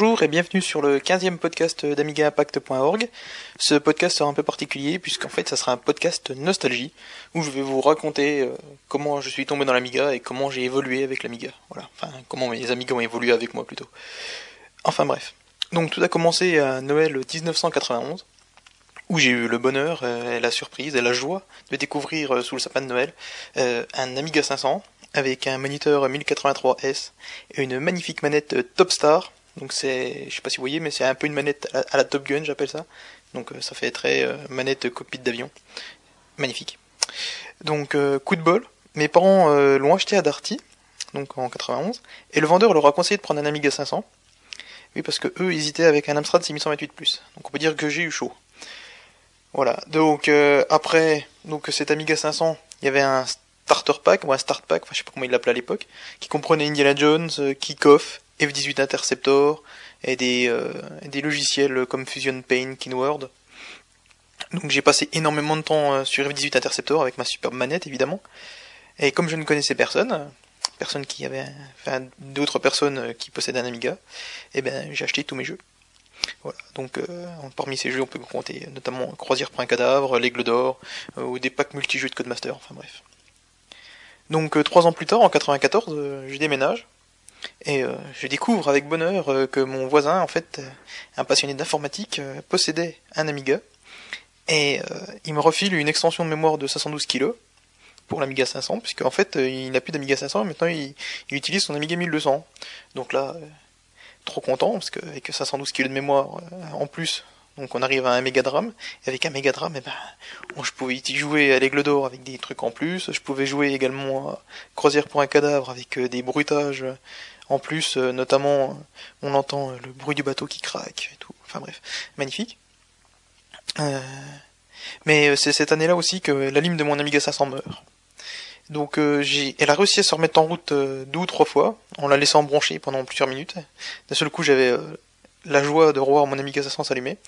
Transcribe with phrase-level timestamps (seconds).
[0.00, 3.08] Bonjour et bienvenue sur le 15e podcast d'AmigaImpact.org.
[3.58, 6.92] Ce podcast sera un peu particulier puisqu'en fait ça sera un podcast nostalgie
[7.34, 8.54] où je vais vous raconter euh,
[8.86, 11.50] comment je suis tombé dans l'Amiga et comment j'ai évolué avec l'Amiga.
[11.70, 13.88] Voilà, enfin comment mes Amigas ont évolué avec moi plutôt.
[14.84, 15.34] Enfin bref.
[15.72, 18.24] Donc tout a commencé à Noël 1991
[19.08, 21.42] où j'ai eu le bonheur, et la surprise et la joie
[21.72, 23.12] de découvrir euh, sous le sapin de Noël
[23.56, 24.80] euh, un Amiga 500
[25.14, 27.10] avec un moniteur 1083S
[27.54, 31.04] et une magnifique manette Topstar donc c'est, je sais pas si vous voyez, mais c'est
[31.04, 32.86] un peu une manette à la Top Gun, j'appelle ça.
[33.34, 35.50] Donc euh, ça fait très euh, manette cockpit d'avion.
[36.36, 36.78] Magnifique.
[37.62, 38.64] Donc euh, coup de bol.
[38.94, 40.58] Mes parents l'ont acheté à Darty,
[41.14, 44.02] donc en 91, et le vendeur leur a conseillé de prendre un Amiga 500.
[44.96, 47.20] Oui, parce que eux hésitaient avec un Amstrad 6128+.
[47.36, 48.32] Donc on peut dire que j'ai eu chaud.
[49.52, 49.78] Voilà.
[49.86, 50.28] Donc
[50.68, 53.24] après, donc cet Amiga 500, il y avait un
[53.66, 55.86] starter pack ou un start pack, enfin je sais pas comment il l'appelait à l'époque,
[56.18, 59.62] qui comprenait Indiana Jones, Kick-Off, F18 Interceptor
[60.04, 60.72] et des, euh,
[61.02, 63.28] des logiciels comme Fusion Paint, Kinword.
[64.52, 68.20] Donc j'ai passé énormément de temps euh, sur F18 Interceptor avec ma superbe manette évidemment.
[68.98, 70.30] Et comme je ne connaissais personne,
[70.78, 71.44] personne qui avait,
[71.80, 73.92] enfin d'autres personnes euh, qui possédaient un Amiga,
[74.54, 75.58] et eh ben j'ai acheté tous mes jeux.
[76.42, 76.98] Voilà, donc
[77.54, 80.80] parmi ces jeux on peut compter notamment Croisière pour un cadavre, l'Aigle d'or,
[81.16, 83.02] ou des packs multijeux de Codemaster, enfin bref.
[84.28, 86.88] Donc trois ans plus tard, en 94, je déménage,
[87.62, 90.68] et euh, je découvre avec bonheur euh, que mon voisin, en fait, euh,
[91.16, 93.60] un passionné d'informatique, possédait un Amiga.
[94.50, 94.80] Et
[95.26, 97.32] il me refile une extension de mémoire de 512 kg
[98.06, 100.94] pour l'Amiga 500, puisque en fait, il n'a plus d'Amiga 500, maintenant il,
[101.30, 102.46] utilise son Amiga 1200.
[102.94, 103.36] Donc là,
[104.24, 106.40] trop content, parce qu'avec 512 kg de mémoire
[106.72, 107.24] en plus,
[107.58, 109.92] donc on arrive à un Mega Et avec un Mega eh ben,
[110.62, 113.10] je pouvais y jouer à l'Aigle d'Or avec des trucs en plus.
[113.12, 114.42] Je pouvais jouer également à
[114.74, 116.84] Croisière pour un cadavre avec des bruitages
[117.48, 118.74] en plus, euh, notamment, euh,
[119.22, 121.32] on entend euh, le bruit du bateau qui craque et tout.
[121.46, 121.80] Enfin bref,
[122.16, 122.58] magnifique.
[125.06, 127.64] mais c'est cette année-là aussi que la lime de mon Amiga 500 meurt.
[128.70, 132.08] Donc j'ai, elle a réussi à se remettre en route deux ou trois fois, en
[132.08, 133.54] la laissant brancher pendant plusieurs minutes.
[134.08, 134.76] D'un seul coup, j'avais
[135.48, 137.18] la joie de revoir mon Amiga 500 s'allumer,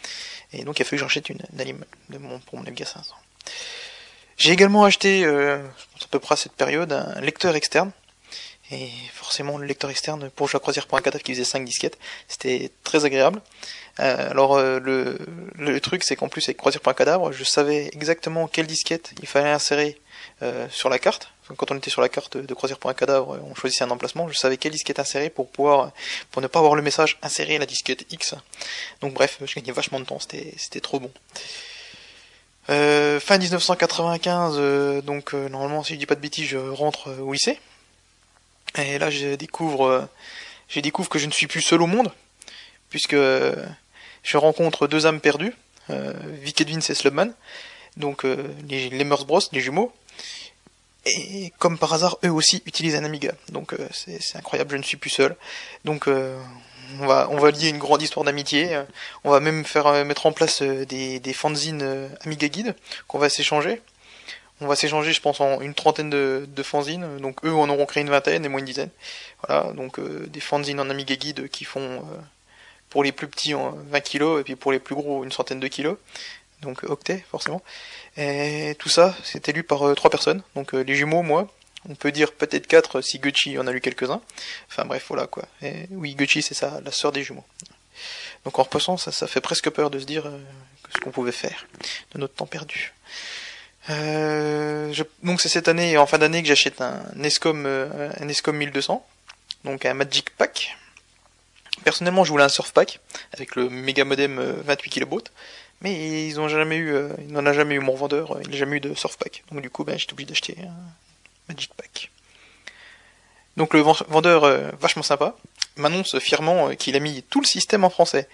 [0.53, 3.15] et donc il a fallu que j'achète une, une de mon, pour mon Amiga 500.
[4.37, 5.61] J'ai également acheté, à
[6.11, 7.93] peu près à cette période, un lecteur externe
[8.71, 11.99] et forcément le lecteur externe pour jouer à un cadavre qui faisait 5 disquettes,
[12.29, 13.41] c'était très agréable.
[13.99, 15.19] Euh, alors euh, le,
[15.57, 19.13] le, truc c'est qu'en plus avec croisière pour un cadavre, je savais exactement quelle disquette
[19.21, 19.99] il fallait insérer
[20.43, 21.31] euh, sur la carte.
[21.57, 24.29] Quand on était sur la carte de croisière pour un cadavre, on choisissait un emplacement,
[24.29, 25.93] je savais quelle disquette insérer pour pouvoir
[26.31, 28.35] pour ne pas avoir le message insérer la disquette X.
[29.01, 31.11] Donc bref, je gagnais vachement de temps, c'était c'était trop bon.
[32.67, 37.59] fin 1995, donc normalement si je dis pas de bêtises, je rentre au lycée.
[38.79, 42.13] Et là, je découvre, euh, découvre que je ne suis plus seul au monde,
[42.89, 45.55] puisque je rencontre deux âmes perdues,
[45.91, 47.33] euh, Vic Edwin et Slubman,
[47.97, 49.93] donc euh, les, les Meurs Bros, les jumeaux.
[51.07, 53.33] Et comme par hasard, eux aussi utilisent un Amiga.
[53.51, 55.37] Donc euh, c'est incroyable, je ne suis plus seul.
[55.85, 58.81] Donc on va on va lier une grande histoire d'amitié.
[59.25, 62.75] On va même faire mettre en place des, des fanzines Amiga Guide
[63.09, 63.81] qu'on va s'échanger.
[64.63, 67.17] On va s'échanger, je pense, en une trentaine de, de, fanzines.
[67.19, 68.91] Donc eux en auront créé une vingtaine et moi une dizaine.
[69.47, 72.03] Voilà, donc euh, des fanzines en Amiga Guide qui font euh,
[72.91, 75.69] pour les plus petits 20 kilos et puis pour les plus gros une centaine de
[75.69, 75.97] kilos.
[76.63, 77.63] Donc octet forcément.
[78.17, 80.43] Et tout ça, c'était lu par euh, trois personnes.
[80.55, 81.49] Donc les jumeaux, moi.
[81.89, 84.21] On peut dire peut-être quatre si Gucci en a lu quelques-uns.
[84.69, 85.45] Enfin bref, voilà quoi.
[85.63, 87.45] Et, oui, Gucci c'est ça, la sœur des jumeaux.
[88.45, 90.31] Donc en repassant, ça, ça fait presque peur de se dire
[90.95, 91.67] ce qu'on pouvait faire
[92.13, 92.93] de notre temps perdu.
[93.89, 94.93] Euh,
[95.23, 99.05] donc c'est cette année, en fin d'année, que j'achète un Nescom, euh, un Nescom 1200,
[99.65, 100.77] donc un Magic Pack.
[101.91, 103.01] Personnellement, je voulais un Surf Pack
[103.33, 105.15] avec le méga modem 28 euh, kB,
[105.81, 108.77] mais ils ont jamais eu, il n'en a jamais eu mon vendeur, il n'a jamais
[108.77, 109.43] eu de Surf Pack.
[109.51, 112.13] Donc du coup, ben, j'étais obligé d'acheter un Magic Pack.
[113.57, 115.35] Donc le vendeur, vachement sympa,
[115.75, 118.29] m'annonce fièrement qu'il a mis tout le système en français.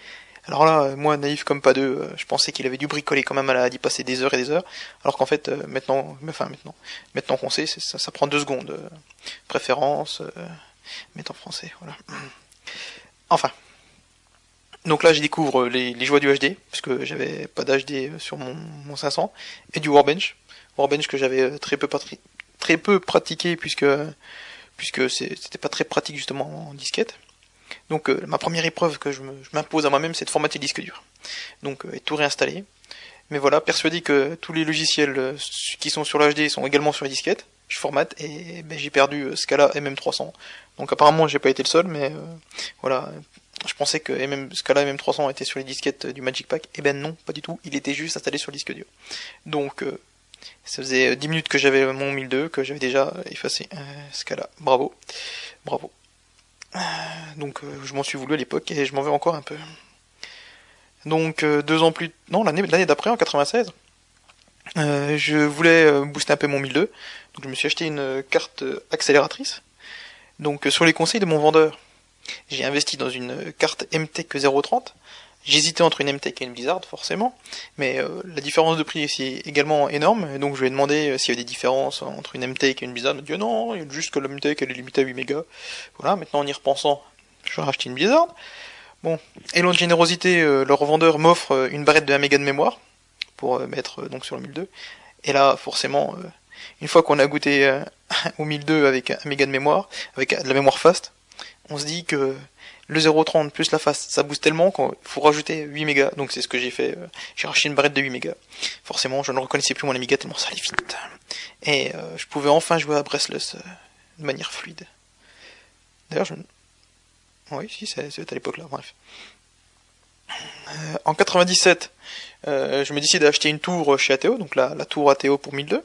[0.48, 3.22] Alors là, euh, moi, naïf comme pas deux, euh, je pensais qu'il avait dû bricoler
[3.22, 4.64] quand même à d'y passer des heures et des heures,
[5.02, 6.74] alors qu'en fait, euh, maintenant, enfin maintenant,
[7.14, 8.78] maintenant qu'on sait, ça, ça, prend deux secondes.
[9.48, 10.22] préférence,
[11.16, 11.96] mettre en français, voilà.
[13.30, 13.50] Enfin.
[14.84, 18.54] Donc là, je découvre les, les joies du HD, puisque j'avais pas d'HD sur mon,
[18.54, 19.32] mon 500,
[19.74, 20.36] et du Warbench.
[20.78, 21.88] Warbench que j'avais très peu,
[22.58, 23.86] très peu pratiqué, puisque,
[24.76, 27.18] puisque c'était pas très pratique justement en disquette.
[27.90, 30.80] Donc euh, ma première épreuve que je m'impose à moi-même, c'est de formater le disque
[30.80, 31.02] dur.
[31.62, 32.64] Donc euh, et tout réinstaller.
[33.30, 35.36] Mais voilà, persuadé que tous les logiciels euh,
[35.80, 39.36] qui sont sur l'HD sont également sur la disquette, je formate et ben, j'ai perdu
[39.36, 40.32] Scala MM300.
[40.78, 42.12] Donc apparemment j'ai pas été le seul, mais
[42.82, 43.10] voilà,
[43.66, 46.66] Je pensais que MM, Scala MM300 était sur les disquettes du Magic Pack.
[46.66, 47.58] Et eh ben non, pas du tout.
[47.64, 48.84] Il était juste installé sur le disque dur.
[49.46, 49.82] Donc,
[50.64, 53.68] ça faisait 10 minutes que j'avais mon 1002, que j'avais déjà effacé
[54.12, 54.48] Scala.
[54.60, 54.94] Bravo.
[55.64, 55.90] Bravo.
[57.36, 59.56] Donc, je m'en suis voulu à l'époque et je m'en veux encore un peu.
[61.06, 62.10] Donc, deux ans plus...
[62.30, 63.72] Non, l'année d'après, en 96,
[64.74, 66.80] je voulais booster un peu mon 1002.
[67.34, 69.62] Donc, je me suis acheté une carte accélératrice
[70.38, 71.78] donc euh, sur les conseils de mon vendeur,
[72.50, 74.94] j'ai investi dans une carte MTech 030.
[75.44, 77.38] J'hésitais entre une MTech et une Blizzard, forcément,
[77.78, 81.18] mais euh, la différence de prix est également énorme, donc je lui ai demandé euh,
[81.18, 83.14] s'il y avait des différences entre une MTech et une Blizzard.
[83.14, 85.04] Il m'a dit non, il y a juste que la MTech elle est limitée à
[85.04, 85.42] 8 mégas.
[85.98, 87.00] Voilà, maintenant en y repensant,
[87.44, 88.26] je vais racheter une Blizzard.
[89.04, 89.20] Bon,
[89.54, 92.80] élan de générosité, leur vendeur m'offre une barrette de 1 méga de mémoire
[93.36, 94.68] pour mettre donc sur le 1002.
[95.24, 96.16] Et là, forcément,
[96.80, 97.82] une fois qu'on a goûté euh,
[98.38, 101.12] au 1002 avec un méga de mémoire, avec de la mémoire fast,
[101.70, 102.36] on se dit que
[102.88, 106.10] le 0.30 plus la fast, ça booste tellement qu'il faut rajouter 8 mégas.
[106.16, 106.96] Donc c'est ce que j'ai fait.
[106.96, 108.34] Euh, j'ai racheté une barrette de 8 mégas.
[108.84, 110.96] Forcément, je ne reconnaissais plus mon Amiga tellement ça allait vite.
[111.62, 113.56] Et euh, je pouvais enfin jouer à Breathless
[114.18, 114.86] de manière fluide.
[116.10, 116.34] D'ailleurs, je...
[117.52, 118.94] Oui, si, c'est à l'époque là, bref.
[121.04, 121.90] En 97,
[122.46, 125.82] je me décide d'acheter une tour chez ATO, donc la, la tour ATO pour 1002.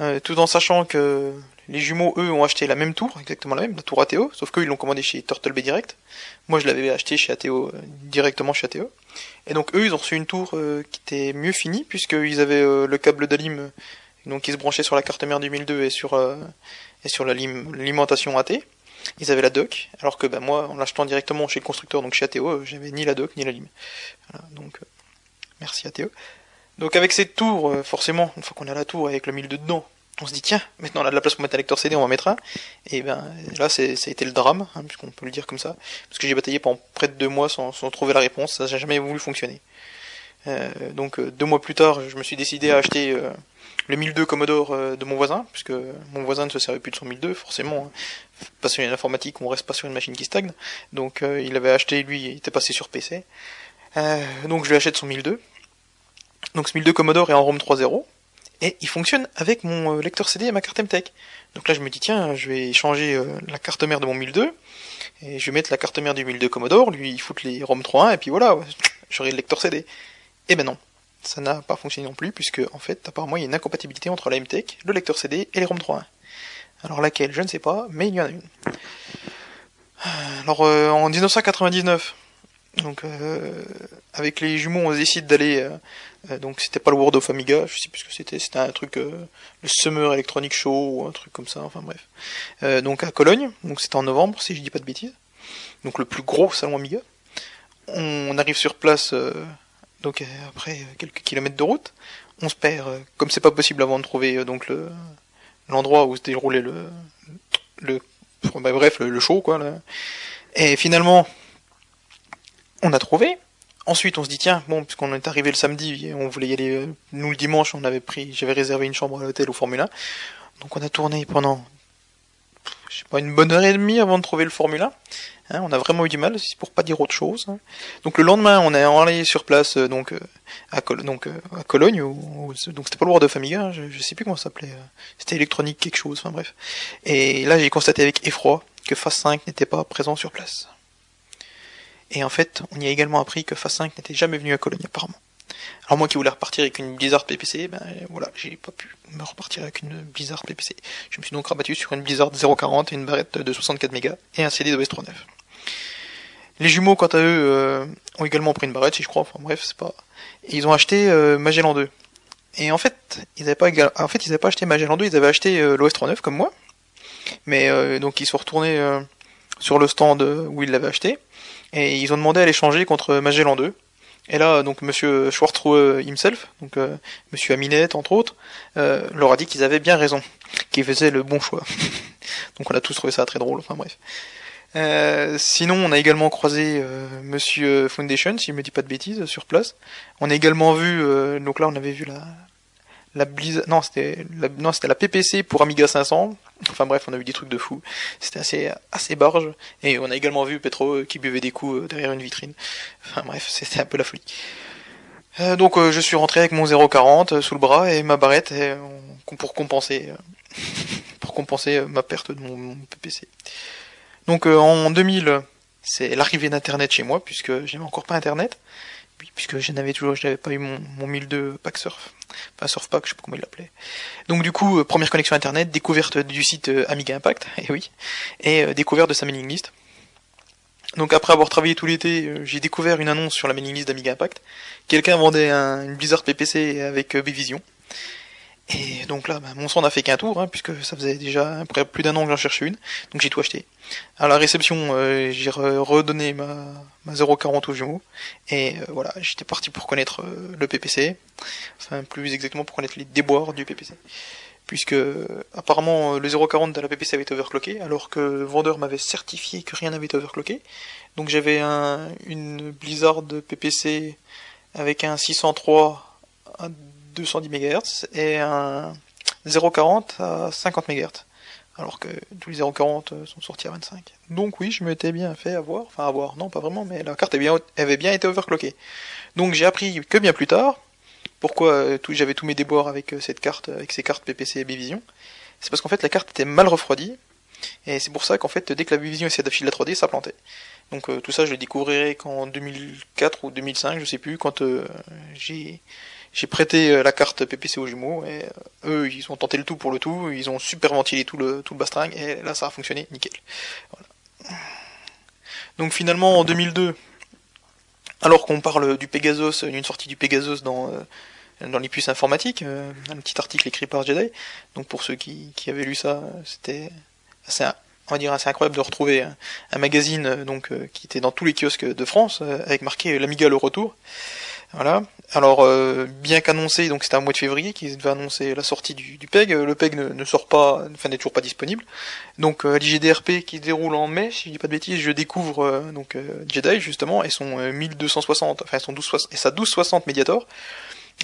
[0.00, 1.32] Euh, tout en sachant que
[1.68, 4.50] les jumeaux, eux, ont acheté la même tour, exactement la même, la tour ATO, sauf
[4.50, 5.96] qu'eux, ils l'ont commandé chez Turtle Bay Direct.
[6.46, 8.90] Moi, je l'avais acheté chez ATO, euh, directement chez ATO.
[9.48, 12.62] Et donc, eux, ils ont reçu une tour euh, qui était mieux finie, puisqu'ils avaient
[12.62, 13.70] le câble d'Alim,
[14.26, 16.14] donc qui se branchait sur la carte mère du 1002 et sur,
[17.04, 18.52] et sur l'alimentation AT.
[19.18, 22.14] Ils avaient la dock, alors que ben, moi, en l'achetant directement chez le constructeur, donc
[22.14, 23.68] chez ATO, j'avais ni la dock ni la lime.
[24.52, 24.78] Donc,
[25.60, 26.10] merci ATO.
[26.78, 29.58] Donc avec cette tour, euh, forcément, une fois qu'on a la tour avec le 1002
[29.58, 29.84] dedans,
[30.20, 31.96] on se dit tiens, maintenant on a de la place pour mettre un lecteur CD,
[31.96, 32.36] on va mettre un.
[32.86, 33.24] Et ben
[33.58, 35.76] là, ça a été le drame, hein, puisqu'on peut le dire comme ça,
[36.08, 38.78] parce que j'ai bataillé pendant près de deux mois sans, trouver la réponse, ça n'a
[38.78, 39.60] jamais voulu fonctionner.
[40.46, 43.16] Euh, donc euh, deux mois plus tard, je me suis décidé à acheter
[43.88, 45.72] le 1002 Commodore de mon voisin, puisque
[46.12, 47.90] mon voisin ne se servait plus de son 1002, forcément.
[47.90, 48.46] Hein.
[48.60, 50.52] Passionné d'informatique, on reste pas sur une machine qui stagne.
[50.92, 53.24] Donc il avait acheté, lui, il était passé sur PC.
[54.44, 55.40] donc je lui achète son 1002.
[56.54, 58.04] Donc ce 1002 Commodore est en ROM 3.0
[58.60, 61.12] et il fonctionne avec mon euh, lecteur CD et ma carte MTech.
[61.54, 64.14] Donc là je me dis tiens, je vais changer euh, la carte mère de mon
[64.14, 64.52] 1002
[65.22, 67.80] et je vais mettre la carte mère du 1002 Commodore, lui il fout les ROM
[67.80, 68.58] 3.1 et puis voilà,
[69.10, 69.78] j'aurai le lecteur CD.
[69.78, 69.84] Et
[70.52, 70.78] eh ben non,
[71.22, 74.10] ça n'a pas fonctionné non plus puisque en fait apparemment il y a une incompatibilité
[74.10, 76.04] entre la MTech, le lecteur CD et les ROM 3.1.
[76.84, 78.42] Alors laquelle, je ne sais pas, mais il y en a une.
[80.42, 82.14] Alors euh, en 1999,
[82.78, 83.02] donc
[84.12, 85.68] avec les jumeaux on décide d'aller
[86.30, 88.58] euh, donc c'était pas le World of Amiga, je sais plus ce que c'était, c'était
[88.58, 89.26] un truc, euh,
[89.62, 92.08] le Summer Electronic Show ou un truc comme ça, enfin bref.
[92.62, 95.14] Euh, donc à Cologne, donc c'était en novembre si je dis pas de bêtises,
[95.84, 96.98] donc le plus gros salon Amiga.
[97.88, 99.14] On arrive sur place,
[100.02, 101.92] donc après quelques kilomètres de route,
[102.42, 104.90] on se perd, comme c'est pas possible avant de trouver donc le
[105.68, 106.88] l'endroit où se déroulait le
[107.78, 108.00] le
[108.54, 109.58] bah, bref le, show quoi.
[109.58, 109.74] Là.
[110.54, 111.26] Et finalement,
[112.82, 113.38] on a trouvé,
[113.88, 116.76] Ensuite, on se dit tiens, bon, puisqu'on est arrivé le samedi, on voulait y aller.
[116.76, 119.80] Euh, nous le dimanche, on avait pris, j'avais réservé une chambre à l'hôtel au Formule
[119.80, 119.88] 1.
[120.60, 121.64] Donc on a tourné pendant,
[122.90, 124.92] je sais pas, une bonne heure et demie avant de trouver le Formule 1.
[125.50, 127.46] Hein, on a vraiment eu du mal, pour pas dire autre chose.
[127.48, 127.58] Hein.
[128.04, 130.20] Donc le lendemain, on est allé sur place, euh, donc euh,
[130.70, 134.24] à, donc à Cologne, donc c'était pas le World of Amiga, je, je sais plus
[134.24, 134.72] comment ça s'appelait.
[135.16, 136.54] c'était électronique quelque chose, enfin bref.
[137.04, 140.68] Et là, j'ai constaté avec effroi que Phase 5 n'était pas présent sur place.
[142.10, 144.58] Et en fait, on y a également appris que Phase 5 n'était jamais venu à
[144.58, 145.18] Cologne apparemment.
[145.86, 149.22] Alors moi qui voulais repartir avec une Blizzard PPC, ben voilà, j'ai pas pu me
[149.22, 150.76] repartir avec une Blizzard PPC.
[151.10, 154.16] Je me suis donc rabattu sur une Blizzard 040 et une barrette de 64 mégas
[154.36, 155.14] et un CD de OS 39.
[156.60, 157.86] Les jumeaux, quant à eux, euh,
[158.18, 159.22] ont également pris une barrette, si je crois.
[159.22, 159.94] Enfin bref, c'est pas.
[160.48, 161.88] Et ils ont acheté euh, Magellan 2.
[162.56, 165.16] Et en fait, ils n'avaient pas, en fait, ils avaient pas acheté Magellan 2, ils
[165.16, 166.52] avaient acheté euh, l'OS 39 comme moi.
[167.46, 168.80] Mais donc ils sont retournés
[169.58, 171.18] sur le stand où ils l'avaient acheté
[171.74, 173.74] et ils ont demandé à l'échanger contre Magellan 2.
[174.28, 175.62] Et là, donc Monsieur Schwartz
[176.06, 176.96] himself, donc euh,
[177.32, 178.36] Monsieur Aminet entre autres,
[178.76, 180.22] euh, leur a dit qu'ils avaient bien raison,
[180.70, 181.62] qu'ils faisaient le bon choix.
[182.58, 183.58] donc on a tous trouvé ça très drôle.
[183.60, 183.96] Enfin bref.
[184.76, 188.88] Euh, sinon, on a également croisé euh, Monsieur Foundation, si je me dis pas de
[188.88, 189.76] bêtises, sur place.
[190.20, 192.22] On a également vu, euh, donc là, on avait vu la,
[193.18, 193.26] la
[193.66, 196.36] non c'était la, non c'était la PPC pour Amiga 500.
[196.70, 197.82] Enfin bref, on a vu des trucs de fou.
[198.20, 199.50] C'était assez assez barge
[199.82, 202.54] et on a également vu Petro euh, qui buvait des coups euh, derrière une vitrine.
[203.04, 204.22] Enfin bref, c'était un peu la folie.
[205.40, 208.54] Euh, donc je suis rentré avec mon 040 sous le bras et ma barrette
[209.38, 210.12] pour compenser
[211.20, 213.28] pour compenser ma perte de mon, PPC.
[214.26, 215.42] Donc en 2000,
[215.82, 218.58] c'est l'arrivée d'Internet chez moi, puisque j'avais encore pas Internet,
[219.34, 222.12] puisque je n'avais toujours, je n'avais pas eu mon, mon 1002 pack surf,
[222.56, 223.70] enfin surf pack, je sais pas comment il l'appelait.
[224.28, 227.72] Donc du coup, euh, première connexion Internet, découverte du site euh, Amiga Impact, et eh
[227.72, 227.90] oui,
[228.40, 229.72] et euh, découverte de sa mailing list.
[230.96, 234.12] Donc après avoir travaillé tout l'été, j'ai découvert une annonce sur la mailing list d'Amiga
[234.12, 234.40] Impact.
[234.86, 237.60] Quelqu'un vendait un, une Blizzard PPC avec Bvision.
[238.70, 241.64] Et donc là, bah, mon sang n'a fait qu'un tour, hein, puisque ça faisait déjà
[241.90, 242.76] plus d'un an que j'en cherchais une,
[243.12, 243.64] donc j'ai tout acheté.
[244.18, 246.66] À la réception, euh, j'ai redonné ma,
[247.06, 248.02] ma 0,40 au jumeau,
[248.50, 251.16] et euh, voilà, j'étais parti pour connaître euh, le PPC,
[251.80, 253.94] enfin plus exactement pour connaître les déboires du PPC.
[254.66, 254.94] Puisque
[255.54, 259.62] apparemment le 0,40 de la PPC avait été overclocké, alors que le vendeur m'avait certifié
[259.62, 260.60] que rien n'avait été overclocké.
[261.16, 264.18] Donc j'avais un, une Blizzard PPC
[264.74, 266.20] avec un 603
[267.18, 268.94] 210 MHz et un
[269.46, 271.24] 0,40 à 50 MHz.
[271.76, 272.08] Alors que
[272.40, 274.02] tous les 0,40 sont sortis à 25.
[274.30, 277.34] Donc oui, je m'étais bien fait avoir, enfin avoir, non pas vraiment, mais la carte
[277.34, 278.74] avait bien, été overclockée.
[279.36, 280.80] Donc j'ai appris que bien plus tard,
[281.38, 284.64] pourquoi euh, j'avais tous mes déboires avec euh, cette carte, avec ces cartes PPC et
[284.64, 285.00] Bvision.
[285.60, 287.14] C'est parce qu'en fait la carte était mal refroidie,
[287.86, 290.08] et c'est pour ça qu'en fait dès que la Bvision essayait d'afficher la 3D, ça
[290.08, 290.34] plantait.
[290.90, 294.64] Donc euh, tout ça je le découvrirai qu'en 2004 ou 2005, je sais plus, quand
[295.34, 295.80] j'ai
[296.32, 298.44] j'ai prêté euh, la carte PPC aux jumeaux et
[298.84, 301.36] euh, eux ils ont tenté le tout pour le tout, ils ont super ventilé tout
[301.36, 303.32] le tout le bastring et là ça a fonctionné nickel.
[305.78, 306.94] Donc finalement en 2002,
[308.22, 311.00] alors qu'on parle du Pegasus, d'une sortie du Pegasus dans euh,
[311.66, 314.30] dans les puces informatiques, un petit article écrit par Jedi.
[314.76, 316.90] Donc pour ceux qui, qui avaient lu ça, c'était
[317.48, 317.64] assez
[318.06, 321.54] on va dire assez incroyable de retrouver un, magazine donc qui était dans tous les
[321.54, 323.96] kiosques de France avec marqué l'Amiga le retour.
[324.72, 325.02] Voilà.
[325.32, 328.94] Alors, euh, bien qu'annoncé, donc c'était un mois de février qu'ils devait annoncer la sortie
[328.94, 329.50] du, PEG.
[329.50, 331.84] Le PEG ne, sort pas, enfin n'est toujours pas disponible.
[332.38, 335.64] Donc euh, l'IGDRP qui déroule en mai, si je dis pas de bêtises, je découvre
[335.64, 336.16] euh, donc
[336.50, 340.46] Jedi justement et son 1260, enfin son 1260 et sa 1260 Mediator.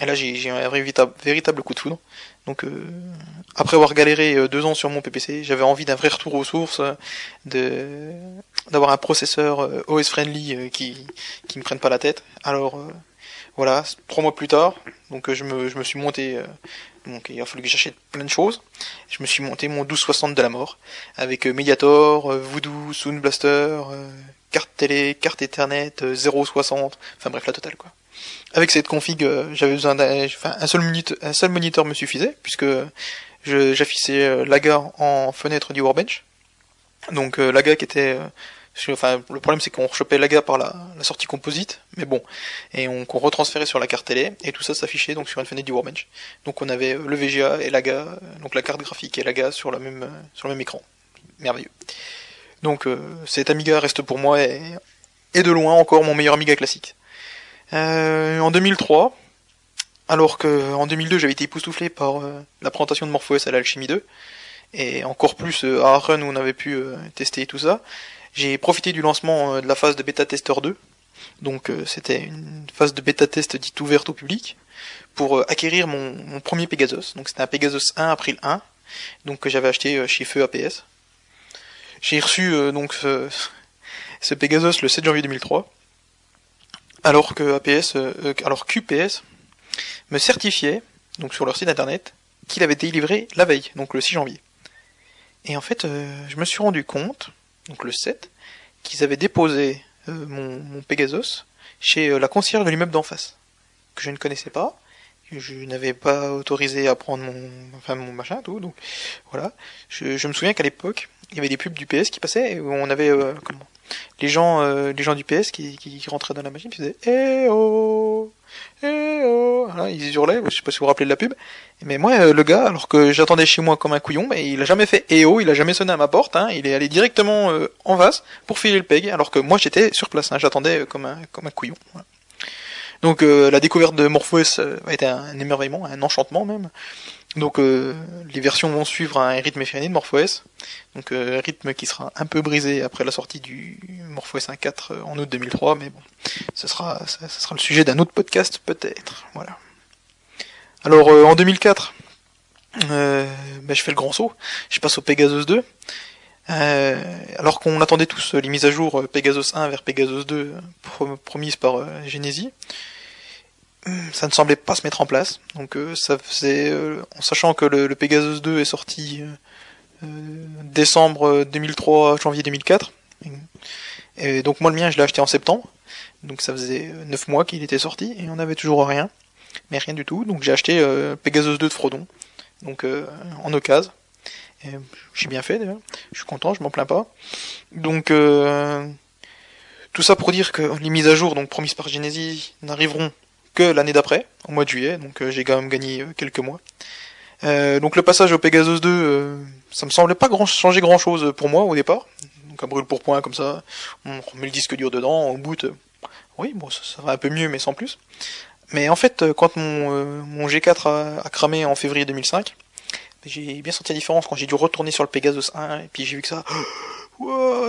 [0.03, 1.99] Et là j'ai un véritable, véritable coup de foudre.
[2.47, 2.65] Donc
[3.55, 6.83] après avoir galéré deux ans sur mon PPC, j'avais envie d'un vrai retour aux sources,
[7.47, 8.11] de
[8.71, 11.07] d'avoir un processeur OS friendly qui
[11.47, 12.25] qui me prenne pas la tête.
[12.43, 12.77] Alors
[13.57, 14.75] voilà, trois mois plus tard,
[15.11, 16.43] donc euh, je me, suis monté, euh,
[17.07, 18.63] donc il a fallu que j'achète plein de choses.
[19.09, 20.79] Je me suis monté mon 1260 de la mort,
[21.17, 23.81] avec euh, Mediator, Voodoo, Sound Blaster,
[24.51, 27.93] carte télé, carte Ethernet, 060, enfin bref la totale quoi.
[28.55, 32.37] Avec cette config, j'avais besoin d'un, enfin un seul moniteur, un seul moniteur me suffisait
[32.43, 32.65] puisque
[33.45, 36.25] j'affichais l'AGA en fenêtre du Warbench.
[37.11, 38.17] Donc l'AGA qui était
[38.89, 42.23] Le problème c'est qu'on rechopait l'AGA par la, sortie composite, mais bon,
[42.73, 45.47] et on qu'on retransférait sur la carte télé, et tout ça s'affichait donc sur une
[45.47, 46.09] fenêtre du Warbench.
[46.45, 49.79] Donc on avait le VGA et l'AGA, donc la carte graphique et l'AGA sur la
[50.35, 50.83] sur le même écran.
[51.39, 51.71] Merveilleux.
[52.63, 54.63] Donc euh, cet Amiga reste pour moi et,
[55.35, 56.97] de loin encore mon meilleur Amiga classique.
[57.73, 59.17] Euh, en 2003,
[60.09, 63.87] alors que en 2002 j'avais été époustouflé par euh, la présentation de MorphOS à l'Alchimie
[63.87, 64.05] 2,
[64.73, 66.83] et encore plus à Aachen où on avait pu
[67.15, 67.81] tester tout ça,
[68.35, 70.77] j'ai profité du lancement euh, de la phase de bêta tester 2.
[71.41, 74.57] Donc euh, c'était une phase de bêta test dite ouverte au public
[75.15, 77.15] pour euh, acquérir mon, premier Pegasus.
[77.15, 78.61] Donc c'était un Pegasus 1 April 1,
[79.25, 80.85] donc que j'avais acheté chez Feu APS.
[82.01, 83.31] J'ai reçu donc ce,
[84.21, 85.73] ce, Pegasus le 7 janvier 2003,
[87.03, 87.97] alors que APS,
[88.45, 89.23] alors QPS
[90.11, 90.83] me certifiait
[91.19, 92.13] donc sur leur site internet
[92.47, 94.41] qu'il avait été livré la veille, donc le 6 janvier.
[95.47, 95.87] Et en fait,
[96.29, 97.31] je me suis rendu compte
[97.69, 98.31] donc le 7,
[98.83, 101.47] qu'ils avaient déposé euh, mon, mon, Pegasus
[101.81, 103.37] chez euh, la concierge de l'immeuble d'en face,
[103.95, 104.79] que je ne connaissais pas,
[105.39, 108.75] je n'avais pas autorisé à prendre mon, enfin mon machin, tout, donc
[109.31, 109.53] voilà.
[109.89, 112.61] Je, je me souviens qu'à l'époque, il y avait des pubs du PS qui passaient,
[112.61, 113.67] où on avait, euh, comment,
[114.21, 114.63] les gens,
[114.93, 118.33] les gens du PS qui, qui, rentraient dans la machine, faisaient, eh oh,
[118.83, 121.35] eh oh, ils hurlaient, je sais pas si vous vous rappelez de la pub,
[121.83, 124.61] mais moi, euh, le gars, alors que j'attendais chez moi comme un couillon, mais il
[124.63, 126.89] a jamais fait EO, il a jamais sonné à ma porte, hein, il est allé
[126.89, 130.39] directement euh, en face pour filer le peg, alors que moi j'étais sur place, hein,
[130.39, 131.75] j'attendais euh, comme un comme un couillon.
[133.05, 136.71] Donc la découverte de MorphOS a été un, émerveillement, un enchantement même.
[137.37, 140.43] Donc les versions vont suivre un rythme effréné de MorphOS,
[140.97, 145.19] donc un rythme qui sera un peu brisé après la sortie du MorphOS 1.4 en
[145.19, 146.01] août 2003, mais bon,
[146.55, 147.03] ce sera
[147.51, 149.27] le sujet d'un autre podcast peut-être.
[149.35, 149.59] Voilà.
[150.85, 151.95] Alors euh, en 2004,
[152.91, 153.27] euh,
[153.63, 154.33] ben, je fais le grand saut,
[154.69, 155.65] je passe au Pegasus 2.
[156.51, 160.53] Euh, alors qu'on attendait tous les mises à jour Pegasus 1 vers Pegasus 2
[161.25, 162.51] promises par Genesis,
[164.13, 165.41] ça ne semblait pas se mettre en place.
[165.55, 166.73] Donc ça faisait,
[167.17, 169.23] en sachant que le, Pegasus 2 est sorti
[170.03, 172.93] décembre 2003, janvier 2004,
[174.17, 175.69] Et donc moi le mien je l'ai acheté en septembre,
[176.23, 179.11] donc ça faisait 9 mois qu'il était sorti et on avait toujours rien,
[179.71, 180.25] mais rien du tout.
[180.25, 180.85] Donc j'ai acheté
[181.23, 182.07] Pegasus 2 de Frodon,
[182.63, 182.87] donc
[183.43, 183.91] en occasion.
[185.15, 185.81] J'ai bien fait d'ailleurs,
[186.13, 187.07] je suis content, je m'en plains pas.
[187.73, 188.13] Donc
[189.93, 193.13] tout ça pour dire que les mises à jour, donc promises par Genesis, n'arriveront
[193.55, 196.41] que l'année d'après, au mois de juillet, donc euh, j'ai quand même gagné euh, quelques
[196.41, 196.61] mois.
[197.45, 199.39] Euh, donc le passage au Pegasus 2,
[199.71, 202.07] ça me semblait pas changer grand chose pour moi au départ.
[202.49, 203.63] Donc un brûle pour point comme ça,
[204.05, 205.67] on remet le disque dur dedans, on boot.
[206.39, 207.99] oui, bon ça, va un peu mieux mais sans plus.
[208.73, 212.57] Mais en fait, quand mon, mon G4 a, a, cramé en février 2005,
[213.27, 216.05] j'ai bien senti la différence quand j'ai dû retourner sur le Pegasus 1 et puis
[216.05, 216.45] j'ai vu que ça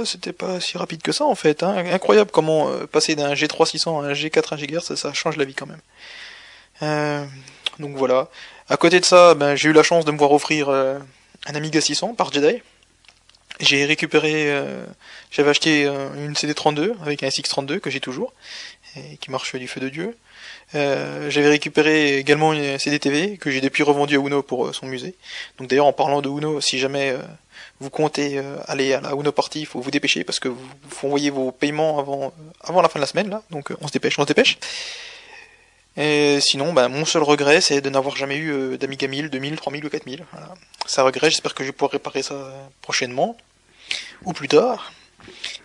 [0.06, 1.64] C'était pas si rapide que ça en fait.
[1.64, 1.75] Hein.
[1.92, 5.54] Incroyable comment euh, passer d'un G3600 à un G4 1 GHz, ça, change la vie
[5.54, 5.82] quand même.
[6.82, 7.25] Euh,
[7.80, 8.30] donc voilà.
[8.70, 11.00] À côté de ça, ben, j'ai eu la chance de me voir offrir euh,
[11.48, 12.62] un Amiga 600 par Jedi.
[13.60, 14.54] J'ai récupéré,
[15.32, 18.34] j'avais acheté une CD32 avec un SX32 que j'ai toujours
[18.98, 20.18] et qui marche du feu de Dieu.
[20.74, 25.16] j'avais récupéré également une CD-TV que j'ai depuis revendu à Uno pour son musée.
[25.58, 27.16] Donc d'ailleurs en parlant de Uno, si jamais
[27.79, 30.65] vous comptez euh, aller à la Uno Party, il faut vous dépêcher parce que vous
[30.89, 33.77] faut envoyer vos paiements avant, euh, avant la fin de la semaine là, donc euh,
[33.82, 34.58] on se dépêche, on se dépêche.
[35.98, 39.86] Et sinon, ben, mon seul regret, c'est de n'avoir jamais eu d'Amiga 1000, 2000, 3000
[39.86, 40.25] ou 4000.
[40.34, 40.53] Voilà.
[40.86, 43.38] Ça regret, j'espère que je pourrai réparer ça prochainement,
[44.25, 44.91] ou plus tard.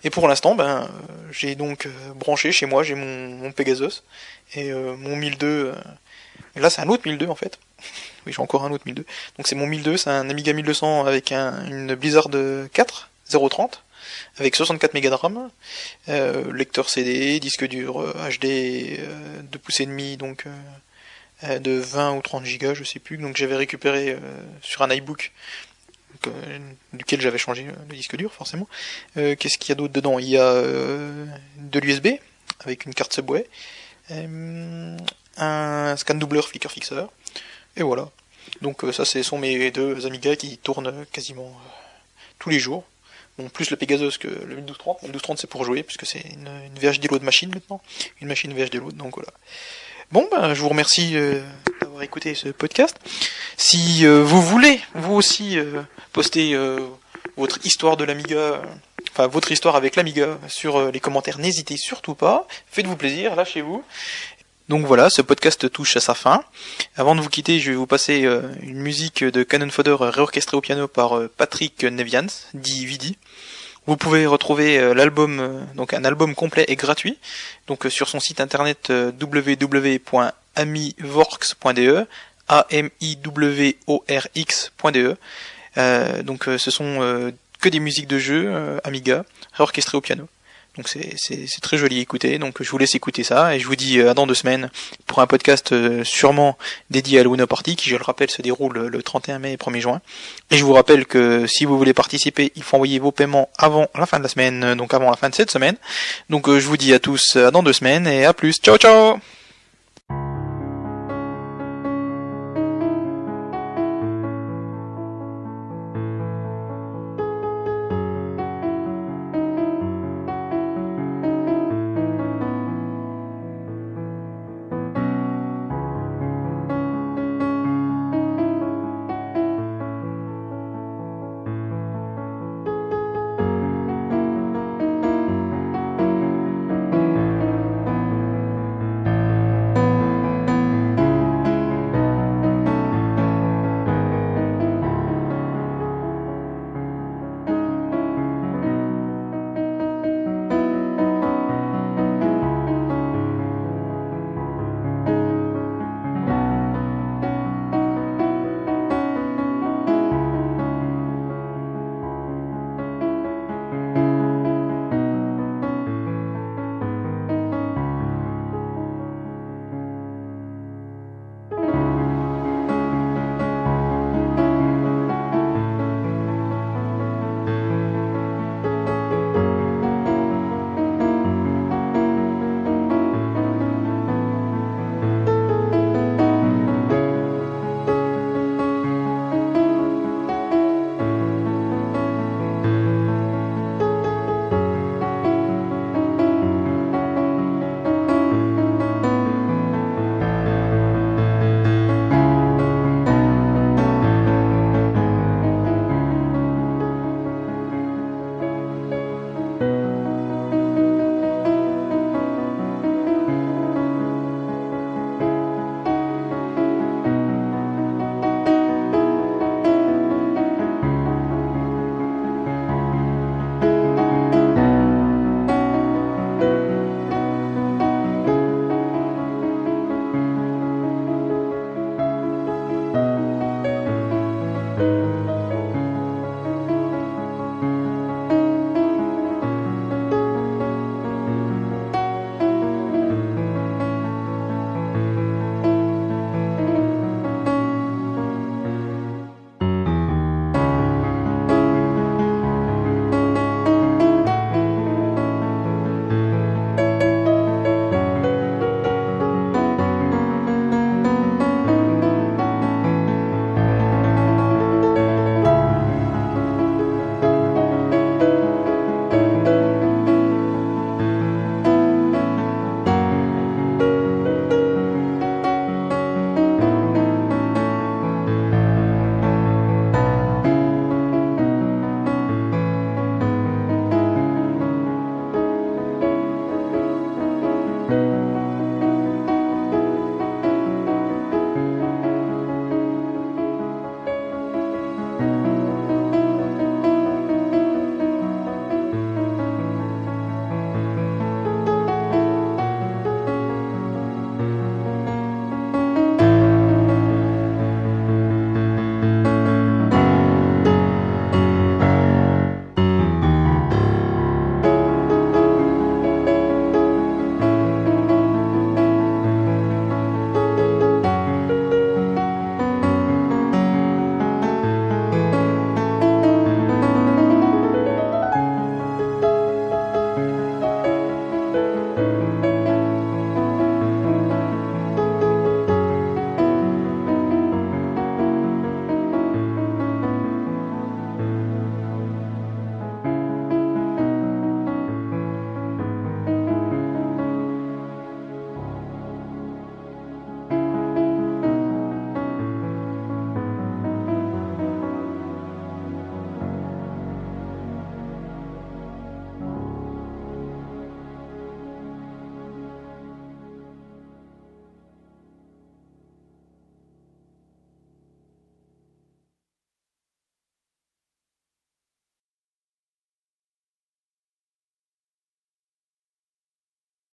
[0.04, 0.88] Et pour l'instant, ben,
[1.32, 4.04] j'ai donc branché chez moi, j'ai mon, Pegasus,
[4.54, 5.74] et mon 1002,
[6.56, 7.58] là c'est un autre 1002 en fait,
[8.26, 9.04] oui, j'ai encore un autre 1002.
[9.38, 12.28] Donc c'est mon 1002, c'est un Amiga 1200 avec un, une Blizzard
[12.72, 13.82] 4 030
[14.38, 15.50] avec 64 mégas de RAM,
[16.08, 18.44] euh, lecteur CD, disque dur HD
[18.98, 20.46] euh, 2 pouces et demi, donc
[21.44, 23.16] euh, de 20 ou 30 gigas, je sais plus.
[23.16, 24.18] Donc j'avais récupéré euh,
[24.62, 25.32] sur un iBook
[26.26, 26.58] euh,
[26.92, 28.68] duquel j'avais changé le disque dur forcément.
[29.14, 30.18] Qu'est-ce qu'il y a d'autre dedans?
[30.18, 32.08] Il y a de l'USB
[32.60, 33.46] avec une carte Subway,
[35.40, 37.10] un scan doubleur flicker fixeur,
[37.76, 38.08] et voilà.
[38.62, 41.70] Donc euh, ça, ce sont mes deux Amiga qui tournent quasiment euh,
[42.38, 42.84] tous les jours.
[43.38, 44.98] Bon, plus le Pegasus que le 1230.
[45.02, 47.80] Le 1230 c'est pour jouer, puisque c'est une, une VHD load machine maintenant.
[48.20, 49.30] Une machine VHD load, donc voilà.
[50.12, 51.40] Bon, ben, je vous remercie euh,
[51.80, 52.96] d'avoir écouté ce podcast.
[53.56, 55.58] Si vous voulez, vous aussi,
[56.12, 56.56] poster
[57.36, 58.62] votre histoire de l'Amiga,
[59.12, 62.48] enfin votre histoire avec l'Amiga sur les commentaires, n'hésitez surtout pas.
[62.70, 63.84] Faites-vous plaisir, lâchez-vous.
[64.70, 66.44] Donc voilà, ce podcast touche à sa fin.
[66.94, 70.56] Avant de vous quitter, je vais vous passer euh, une musique de Canon Fodder réorchestrée
[70.56, 73.18] au piano par euh, Patrick Nevians, dit Vidi.
[73.88, 77.18] Vous pouvez retrouver euh, l'album, donc un album complet et gratuit,
[77.66, 82.06] donc sur son site internet www.amivorx.de,
[82.46, 85.16] a m i w o r x.de.
[86.22, 90.28] donc ce sont que des musiques de jeu Amiga réorchestrées au piano.
[90.76, 92.38] Donc c'est très joli à écouter.
[92.38, 94.70] Donc je vous laisse écouter ça et je vous dis euh, à dans deux semaines
[95.06, 96.56] pour un podcast euh, sûrement
[96.90, 99.80] dédié à Luna Party qui, je le rappelle, se déroule le 31 mai et 1er
[99.80, 100.00] juin.
[100.50, 103.88] Et je vous rappelle que si vous voulez participer, il faut envoyer vos paiements avant
[103.94, 105.76] la fin de la semaine, donc avant la fin de cette semaine.
[106.28, 108.56] Donc euh, je vous dis à tous à dans deux semaines et à plus.
[108.60, 109.20] Ciao ciao